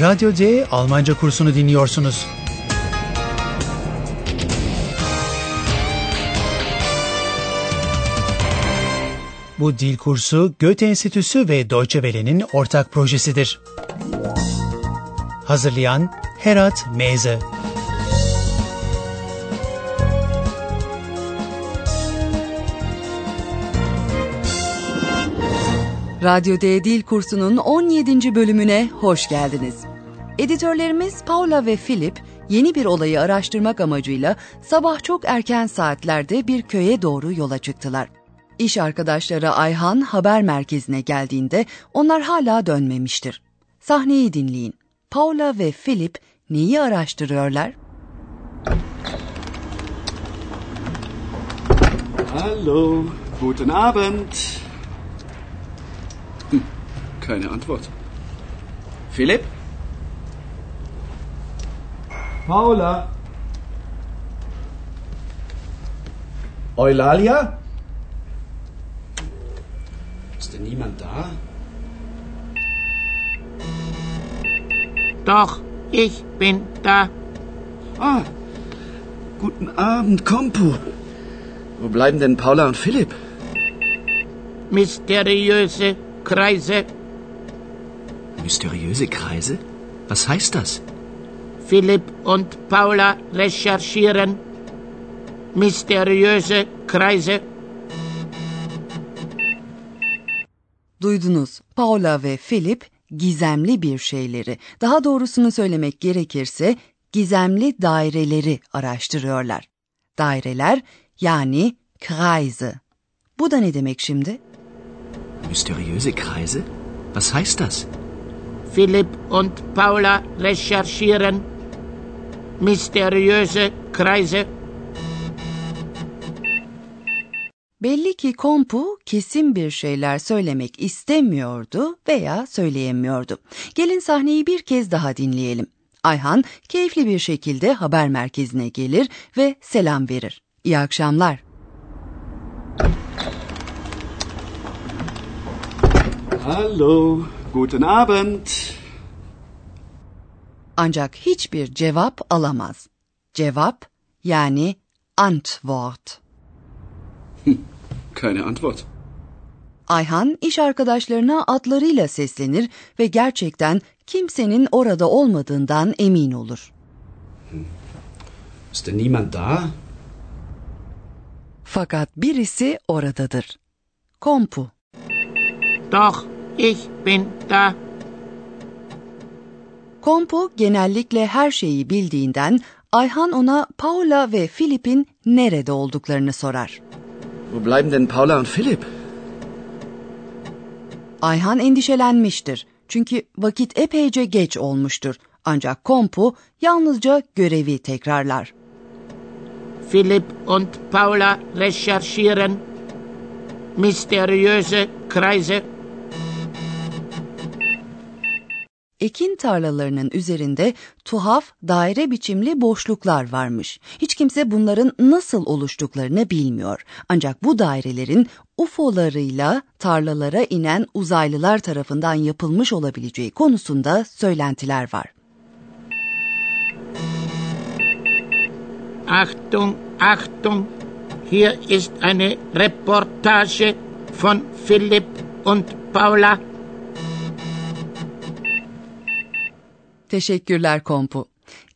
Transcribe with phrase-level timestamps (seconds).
[0.00, 2.26] Radyo D Almanca kursunu dinliyorsunuz.
[9.58, 13.60] Bu dil kursu Goethe Enstitüsü ve Deutsche Welle'nin ortak projesidir.
[15.44, 17.38] Hazırlayan Herat Meze
[26.26, 28.34] Radyo D Dil kursunun 17.
[28.34, 29.74] bölümüne hoş geldiniz.
[30.38, 37.02] Editörlerimiz Paula ve Philip yeni bir olayı araştırmak amacıyla sabah çok erken saatlerde bir köye
[37.02, 38.08] doğru yola çıktılar.
[38.58, 43.42] İş arkadaşları Ayhan haber merkezine geldiğinde onlar hala dönmemiştir.
[43.80, 44.74] Sahneyi dinleyin.
[45.10, 46.18] Paula ve Philip
[46.50, 47.72] neyi araştırıyorlar?
[52.32, 53.04] Hallo,
[53.40, 54.32] guten Abend.
[57.26, 57.88] Keine Antwort.
[59.10, 59.42] Philipp?
[62.46, 63.08] Paula?
[66.76, 67.58] Eulalia?
[70.38, 71.30] Ist denn niemand da?
[75.24, 77.08] Doch, ich bin da.
[77.98, 78.22] Ah,
[79.40, 80.74] guten Abend, Kompo.
[81.80, 83.12] Wo bleiben denn Paula und Philipp?
[84.70, 86.84] Mysteriöse Kreise.
[88.46, 89.58] Mysteriöse Kreise?
[90.08, 90.80] Was heißt das?
[91.68, 94.38] Philipp und Paula recherchieren.
[95.54, 97.40] Mysteriöse Kreise.
[101.00, 101.60] Duydunuz.
[101.76, 106.76] Paula ve Philip gizemli bir şeyleri, daha doğrusunu söylemek gerekirse
[107.12, 109.68] gizemli daireleri araştırıyorlar.
[110.18, 110.82] Daireler
[111.20, 112.74] yani Kreise.
[113.38, 114.38] Bu da ne demek şimdi?
[115.48, 116.60] Mysteriöse Kreise?
[117.14, 117.86] Was heißt das?
[118.76, 121.40] Philipp und Paula recherchieren.
[122.60, 124.46] Mysteriöse Kreise.
[127.82, 133.38] Belli ki Kompu kesin bir şeyler söylemek istemiyordu veya söyleyemiyordu.
[133.74, 135.66] Gelin sahneyi bir kez daha dinleyelim.
[136.04, 140.42] Ayhan keyifli bir şekilde haber merkezine gelir ve selam verir.
[140.64, 141.38] İyi akşamlar.
[146.44, 147.20] Hallo,
[147.54, 148.46] guten Abend.
[150.76, 152.88] Ancak hiçbir cevap alamaz.
[153.34, 153.86] Cevap
[154.24, 154.76] yani
[155.16, 156.20] Antwort.
[158.14, 158.84] Keine Antwort.
[159.88, 166.72] Ayhan iş arkadaşlarına adlarıyla seslenir ve gerçekten kimsenin orada olmadığından emin olur.
[168.72, 169.62] Ist denn niemand da?
[171.64, 173.58] Fakat birisi oradadır.
[174.20, 174.70] Kompu.
[175.92, 176.24] Doch,
[176.58, 177.85] ich bin da.
[180.06, 182.60] Kompu genellikle her şeyi bildiğinden
[182.92, 186.80] Ayhan ona Paula ve Filip'in nerede olduklarını sorar.
[187.52, 188.86] Wo bleiben denn Paula und Philipp?
[191.22, 192.66] Ayhan endişelenmiştir.
[192.88, 195.14] Çünkü vakit epeyce geç olmuştur.
[195.44, 198.54] Ancak Kompu yalnızca görevi tekrarlar.
[199.90, 202.52] Philipp und Paula recherchieren.
[203.76, 205.75] Mysteriöse Kreise.
[209.00, 210.74] Ekin tarlalarının üzerinde
[211.04, 213.80] tuhaf daire biçimli boşluklar varmış.
[213.98, 216.84] Hiç kimse bunların nasıl oluştuklarını bilmiyor.
[217.08, 225.06] Ancak bu dairelerin UFO'larıyla tarlalara inen uzaylılar tarafından yapılmış olabileceği konusunda söylentiler var.
[229.08, 230.66] Achtung, Achtung.
[231.30, 233.74] Hier ist eine Reportage
[234.22, 235.06] von Philipp
[235.44, 236.38] und Paula.
[240.08, 241.28] Teşekkürler Kompu.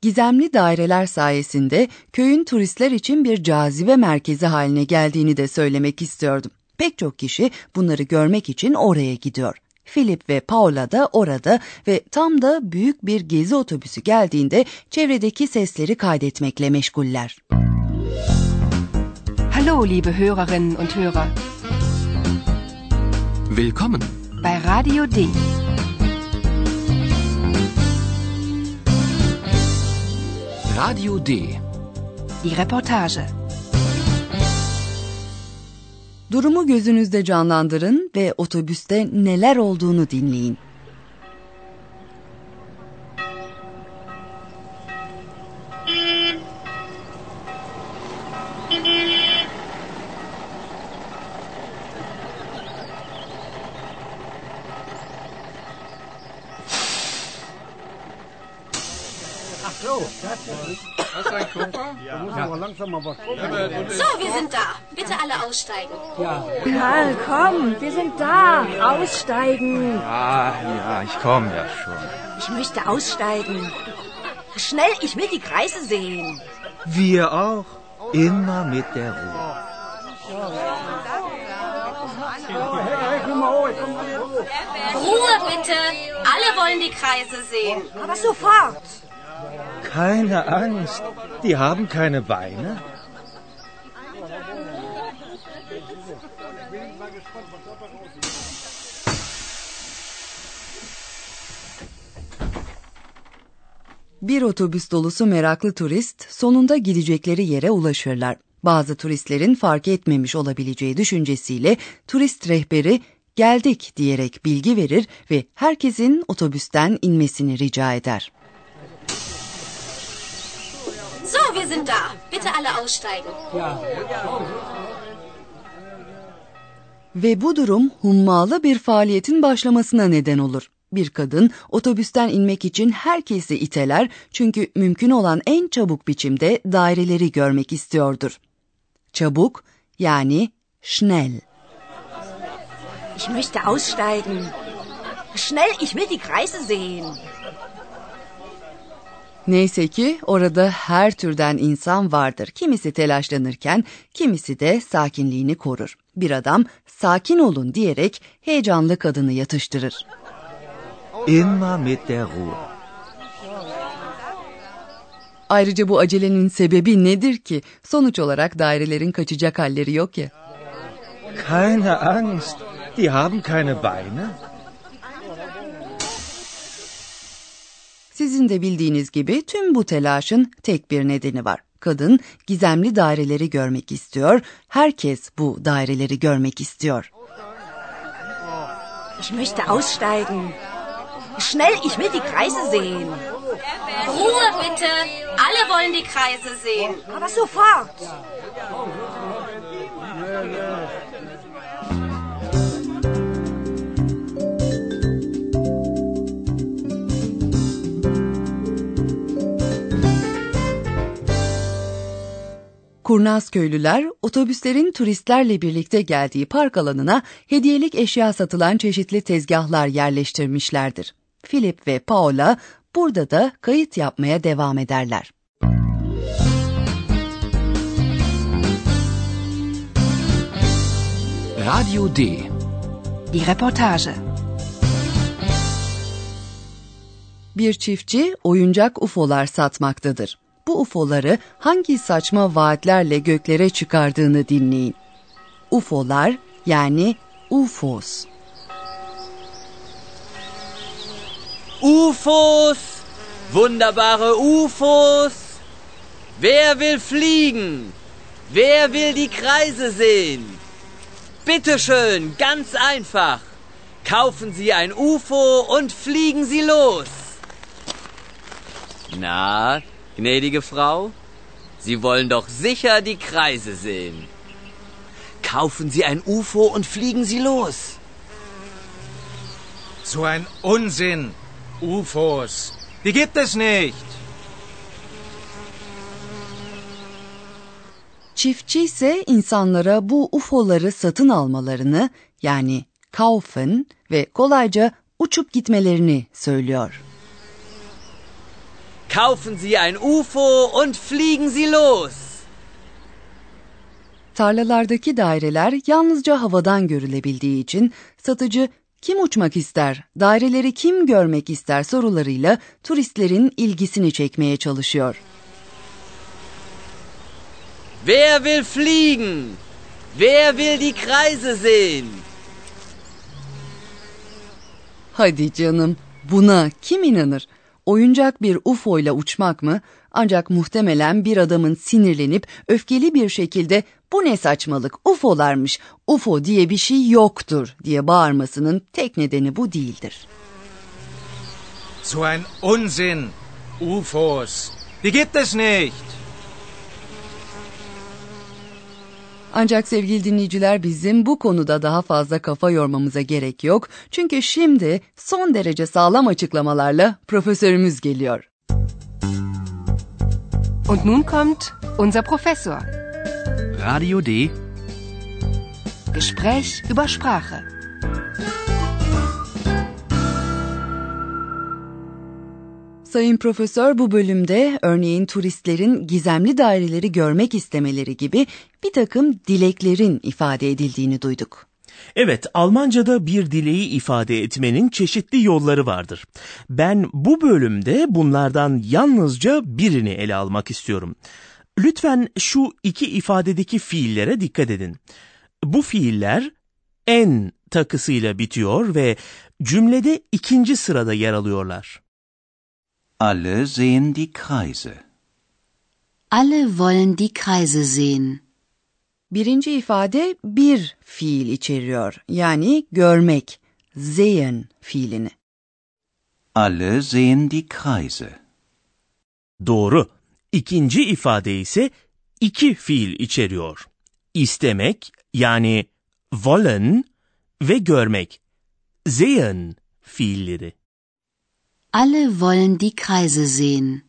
[0.02, 6.50] Gizemli daireler sayesinde köyün turistler için bir cazibe merkezi haline geldiğini de söylemek istiyordum.
[6.78, 9.56] Pek çok kişi bunları görmek için oraya gidiyor.
[9.84, 15.94] Philip ve Paula da orada ve tam da büyük bir gezi otobüsü geldiğinde çevredeki sesleri
[15.94, 17.36] kaydetmekle meşguller.
[19.52, 21.28] Hallo, liebe Hörerinnen und Hörer.
[23.56, 24.02] Willkommen.
[24.44, 25.26] Bei Radio D.
[30.80, 31.30] Radio D.
[32.44, 33.26] Die Reportage.
[36.32, 40.58] Durumu gözünüzde canlandırın ve otobüste neler olduğunu dinleyin.
[63.88, 64.74] So, wir sind da.
[64.94, 65.94] Bitte alle aussteigen.
[66.16, 68.66] Karl, komm, wir sind da.
[68.80, 70.00] Aussteigen.
[70.00, 71.98] Ja, ja, ich komme ja schon.
[72.38, 73.72] Ich möchte aussteigen.
[74.56, 76.40] Schnell, ich will die Kreise sehen.
[76.86, 77.64] Wir auch.
[78.12, 79.70] Immer mit der Ruhe.
[84.94, 85.78] Ruhe bitte.
[86.32, 87.82] Alle wollen die Kreise sehen.
[88.02, 88.82] Aber sofort.
[89.92, 91.02] Keine Angst.
[91.42, 92.76] Die haben keine Beine.
[104.22, 108.36] Bir otobüs dolusu meraklı turist sonunda gidecekleri yere ulaşırlar.
[108.64, 111.76] Bazı turistlerin fark etmemiş olabileceği düşüncesiyle
[112.06, 113.00] turist rehberi
[113.36, 118.32] geldik diyerek bilgi verir ve herkesin otobüsten inmesini rica eder.
[121.50, 122.00] So, wir sind da.
[122.32, 123.32] Bitte alle aussteigen.
[127.16, 130.70] Ve bu durum hummalı bir faaliyetin başlamasına neden olur.
[130.92, 137.72] Bir kadın otobüsten inmek için herkesi iteler çünkü mümkün olan en çabuk biçimde daireleri görmek
[137.72, 138.40] istiyordur.
[139.12, 139.64] Çabuk
[139.98, 140.50] yani
[140.82, 141.40] schnell.
[143.16, 144.44] Ich möchte aussteigen.
[145.34, 147.04] Schnell, ich will die Kreise sehen.
[149.50, 152.46] Neyse ki orada her türden insan vardır.
[152.46, 155.94] Kimisi telaşlanırken, kimisi de sakinliğini korur.
[156.16, 160.06] Bir adam sakin olun diyerek heyecanlı kadını yatıştırır.
[161.26, 162.70] Immer mit der Ruhe.
[165.48, 167.62] Ayrıca bu acelenin sebebi nedir ki?
[167.82, 170.28] Sonuç olarak dairelerin kaçacak halleri yok ya.
[171.48, 172.56] Keine Angst.
[172.96, 174.49] Die haben keine Beine.
[178.20, 181.60] Sizin de bildiğiniz gibi tüm bu telaşın tek bir nedeni var.
[181.80, 184.40] Kadın gizemli daireleri görmek istiyor.
[184.68, 187.12] Herkes bu daireleri görmek istiyor.
[189.20, 190.52] Ich möchte aussteigen.
[191.38, 193.08] Schnell, ich will die Kreise sehen.
[194.06, 194.90] Ruhe bitte.
[195.46, 196.94] Alle wollen die Kreise sehen.
[197.16, 197.90] Aber sofort.
[213.10, 221.14] Kurnaz köylüler otobüslerin turistlerle birlikte geldiği park alanına hediyelik eşya satılan çeşitli tezgahlar yerleştirmişlerdir.
[221.42, 222.56] Philip ve Paula
[222.94, 225.30] burada da kayıt yapmaya devam ederler.
[231.66, 232.16] Radio D.
[233.32, 234.14] Die Reportage.
[237.56, 240.39] Bir çiftçi oyuncak UFO'lar satmaktadır.
[240.70, 244.94] Bu UFO'ları hangi saçma vaatlerle göklere çıkardığını dinleyin.
[245.70, 247.16] UFO'lar yani
[247.50, 248.24] UFOs.
[251.82, 252.78] UFOs!
[253.52, 255.32] Wunderbare UFOs!
[256.40, 257.92] Wer will fliegen?
[258.54, 260.44] Wer will die Kreise sehen?
[261.46, 263.40] Bitte schön, ganz einfach.
[264.04, 267.08] Kaufen Sie ein UFO und fliegen Sie los.
[269.18, 269.82] Na,
[270.20, 271.10] gnädige Frau,
[271.84, 274.16] Sie wollen doch sicher die Kreise sehen.
[275.42, 277.76] Kaufen Sie ein UFO und fliegen Sie los.
[280.04, 281.22] So ein Unsinn.
[281.80, 282.72] UFOs.
[283.04, 283.94] Die gibt es nicht.
[288.34, 292.10] Çiftçi ise insanlara bu UFO'ları satın almalarını
[292.42, 297.00] yani kaufen ve kolayca uçup gitmelerini söylüyor.
[299.14, 302.12] Kaufen Sie ein UFO und fliegen Sie los.
[304.34, 308.68] Tarlalardaki daireler yalnızca havadan görülebildiği için satıcı
[309.02, 315.22] kim uçmak ister, daireleri kim görmek ister sorularıyla turistlerin ilgisini çekmeye çalışıyor.
[318.06, 319.44] Wer will fliegen?
[320.18, 322.06] Wer will die Kreise sehen?
[325.12, 325.96] Hadi canım,
[326.30, 327.46] buna kim inanır?
[327.90, 329.80] Oyuncak bir UFO ile uçmak mı?
[330.12, 333.82] Ancak muhtemelen bir adamın sinirlenip öfkeli bir şekilde
[334.12, 340.26] bu ne saçmalık UFO'larmış, UFO diye bir şey yoktur diye bağırmasının tek nedeni bu değildir.
[342.02, 343.24] So ein Unsinn.
[343.80, 344.70] UFOs.
[345.04, 346.09] Die gibt es nicht.
[349.54, 353.88] Ancak sevgili dinleyiciler bizim bu konuda daha fazla kafa yormamıza gerek yok.
[354.10, 358.50] Çünkü şimdi son derece sağlam açıklamalarla profesörümüz geliyor.
[360.88, 362.80] Und nun kommt unser Professor.
[363.86, 364.48] Radio D.
[366.14, 367.79] Gespräch über Sprache.
[373.10, 378.46] Sayın Profesör bu bölümde örneğin turistlerin gizemli daireleri görmek istemeleri gibi
[378.84, 381.66] bir takım dileklerin ifade edildiğini duyduk.
[382.16, 386.24] Evet, Almanca'da bir dileği ifade etmenin çeşitli yolları vardır.
[386.70, 391.14] Ben bu bölümde bunlardan yalnızca birini ele almak istiyorum.
[391.78, 394.96] Lütfen şu iki ifadedeki fiillere dikkat edin.
[395.64, 396.50] Bu fiiller
[397.06, 399.16] en takısıyla bitiyor ve
[399.62, 402.00] cümlede ikinci sırada yer alıyorlar.
[403.22, 404.94] Alle sehen die Kreise.
[406.30, 408.40] Alle wollen die Kreise sehen.
[409.30, 412.24] Birinci ifade bir fiil içeriyor.
[412.28, 413.60] Yani görmek,
[413.96, 415.30] sehen fiilini.
[416.54, 418.38] Alle sehen die Kreise.
[419.66, 420.08] Doğru.
[420.52, 421.90] İkinci ifade ise
[422.40, 423.88] iki fiil içeriyor.
[424.34, 425.86] İstemek yani
[426.30, 427.04] wollen
[427.62, 428.40] ve görmek.
[429.06, 430.79] Sehen fiilleri.
[431.92, 434.02] Alle wollen die Kreise sehen.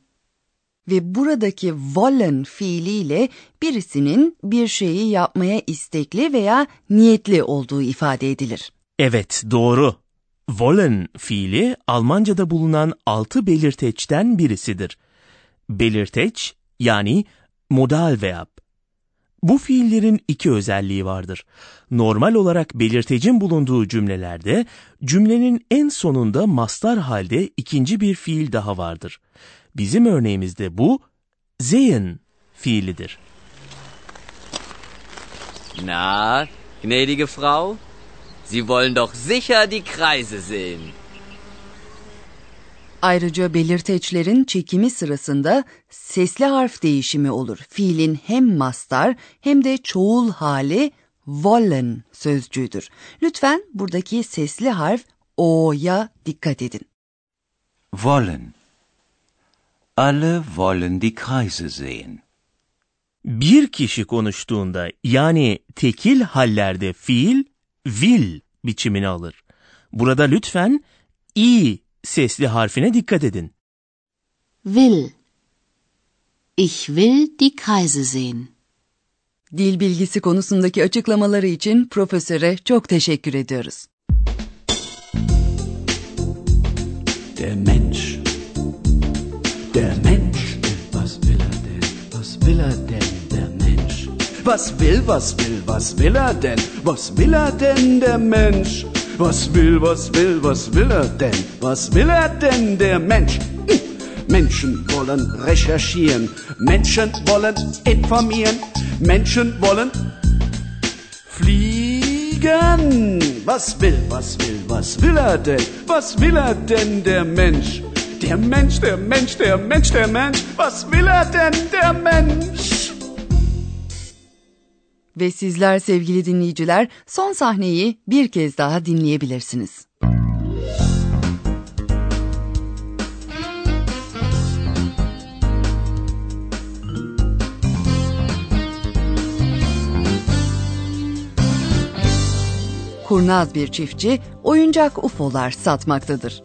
[0.87, 3.29] Ve buradaki wollen fiiliyle
[3.61, 8.71] birisinin bir şeyi yapmaya istekli veya niyetli olduğu ifade edilir.
[8.99, 9.95] Evet, doğru.
[10.47, 14.97] Wollen fiili Almanca'da bulunan altı belirteçten birisidir.
[15.69, 17.25] Belirteç yani
[17.69, 18.60] modal verb.
[19.43, 21.45] Bu fiillerin iki özelliği vardır.
[21.91, 24.65] Normal olarak belirtecin bulunduğu cümlelerde
[25.05, 29.19] cümlenin en sonunda mastar halde ikinci bir fiil daha vardır.
[29.75, 30.99] Bizim örneğimizde bu
[31.59, 32.19] sehen
[32.53, 33.17] fiilidir.
[35.83, 36.47] Na,
[36.83, 37.77] gnädige Frau,
[38.45, 41.00] Sie wollen doch sicher die Kreise sehen.
[43.01, 47.57] Ayrıca belirteçlerin çekimi sırasında sesli harf değişimi olur.
[47.69, 50.91] Fiilin hem mastar hem de çoğul hali
[51.25, 52.89] wollen sözcüğüdür.
[53.23, 55.03] Lütfen buradaki sesli harf
[55.37, 56.81] o'ya dikkat edin.
[57.91, 58.53] Wollen.
[59.97, 62.19] Alle wollen die Kreise sehen.
[63.25, 67.43] Bir kişi konuştuğunda yani tekil hallerde fiil
[67.83, 69.43] will biçimini alır.
[69.93, 70.83] Burada lütfen
[71.35, 73.51] i sesli harfine dikkat edin.
[74.65, 75.09] Will.
[76.57, 78.47] Ich will die Kreise sehen.
[79.57, 83.87] Dil bilgisi konusundaki açıklamaları için profesöre çok teşekkür ediyoruz.
[87.37, 88.17] Der Mensch.
[89.73, 90.39] Der Mensch.
[90.91, 91.81] Was will er denn?
[92.11, 94.07] Was will er denn, der Mensch?
[94.45, 96.59] Was will, was will, was will er denn?
[96.85, 98.85] Was will er denn, der Mensch?
[99.17, 101.33] Was will, was will, was will er denn?
[101.59, 103.39] Was will er denn, der Mensch?
[103.67, 103.79] Hm.
[104.27, 108.57] Menschen wollen recherchieren, Menschen wollen informieren,
[108.99, 109.91] Menschen wollen
[111.27, 113.19] fliegen.
[113.45, 115.61] Was will, was will, was will er denn?
[115.87, 117.81] Was will er denn, der Mensch?
[118.21, 120.43] Der Mensch, der Mensch, der Mensch, der Mensch.
[120.55, 122.80] Was will er denn, der Mensch?
[125.21, 129.87] Ve sizler sevgili dinleyiciler son sahneyi bir kez daha dinleyebilirsiniz.
[143.07, 146.43] Kurnaz bir çiftçi oyuncak UFO'lar satmaktadır.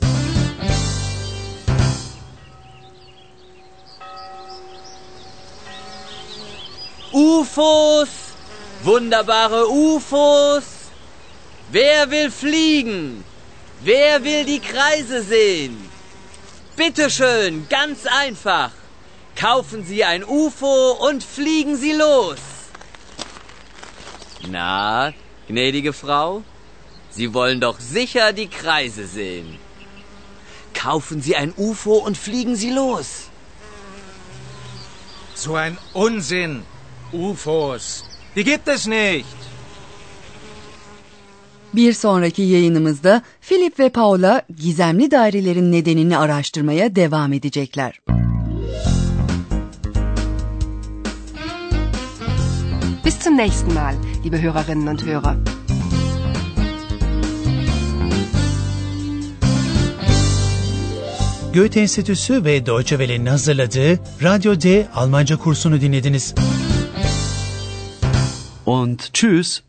[7.12, 8.25] UFOs!
[8.82, 10.64] Wunderbare UFOs!
[11.70, 13.24] Wer will fliegen?
[13.82, 15.76] Wer will die Kreise sehen?
[16.76, 18.70] Bitte schön, ganz einfach.
[19.34, 22.38] Kaufen Sie ein UFO und fliegen Sie los.
[24.48, 25.12] Na,
[25.48, 26.42] gnädige Frau,
[27.10, 29.58] Sie wollen doch sicher die Kreise sehen.
[30.74, 33.28] Kaufen Sie ein UFO und fliegen Sie los.
[35.34, 36.64] So ein Unsinn.
[37.12, 38.05] UFOs.
[38.36, 39.26] Die gibt es nicht.
[41.74, 48.00] Bir sonraki yayınımızda Philip ve Paula gizemli dairelerin nedenini araştırmaya devam edecekler.
[53.04, 55.36] Bis zum nächsten Mal, liebe Hörerinnen und Hörer.
[61.54, 66.34] Goethe Enstitüsü ve Deutsche Welle'nin hazırladığı Radyo D Almanca kursunu dinlediniz.
[68.66, 69.62] Und tschüss.